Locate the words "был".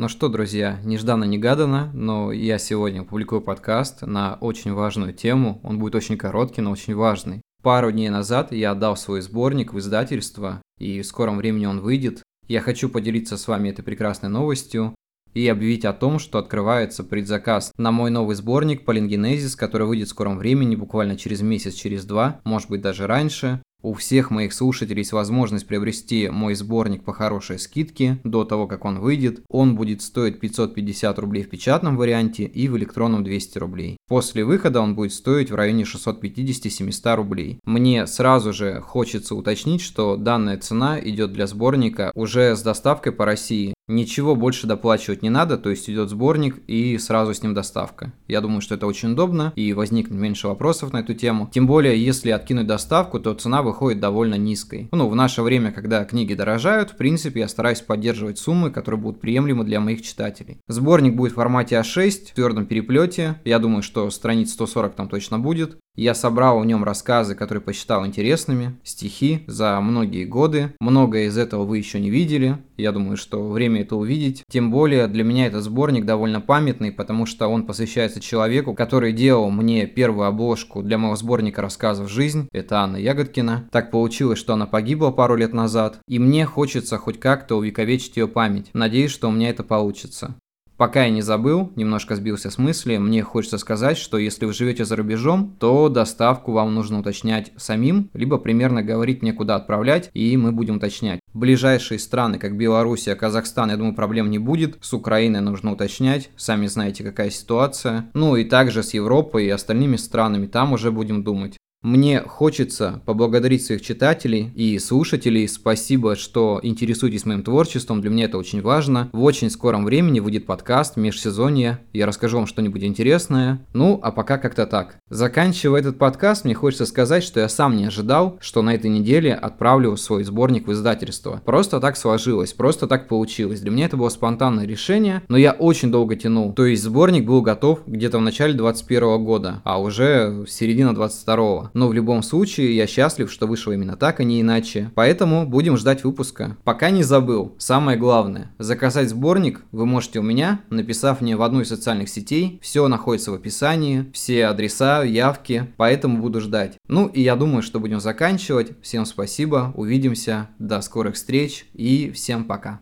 137.24-137.40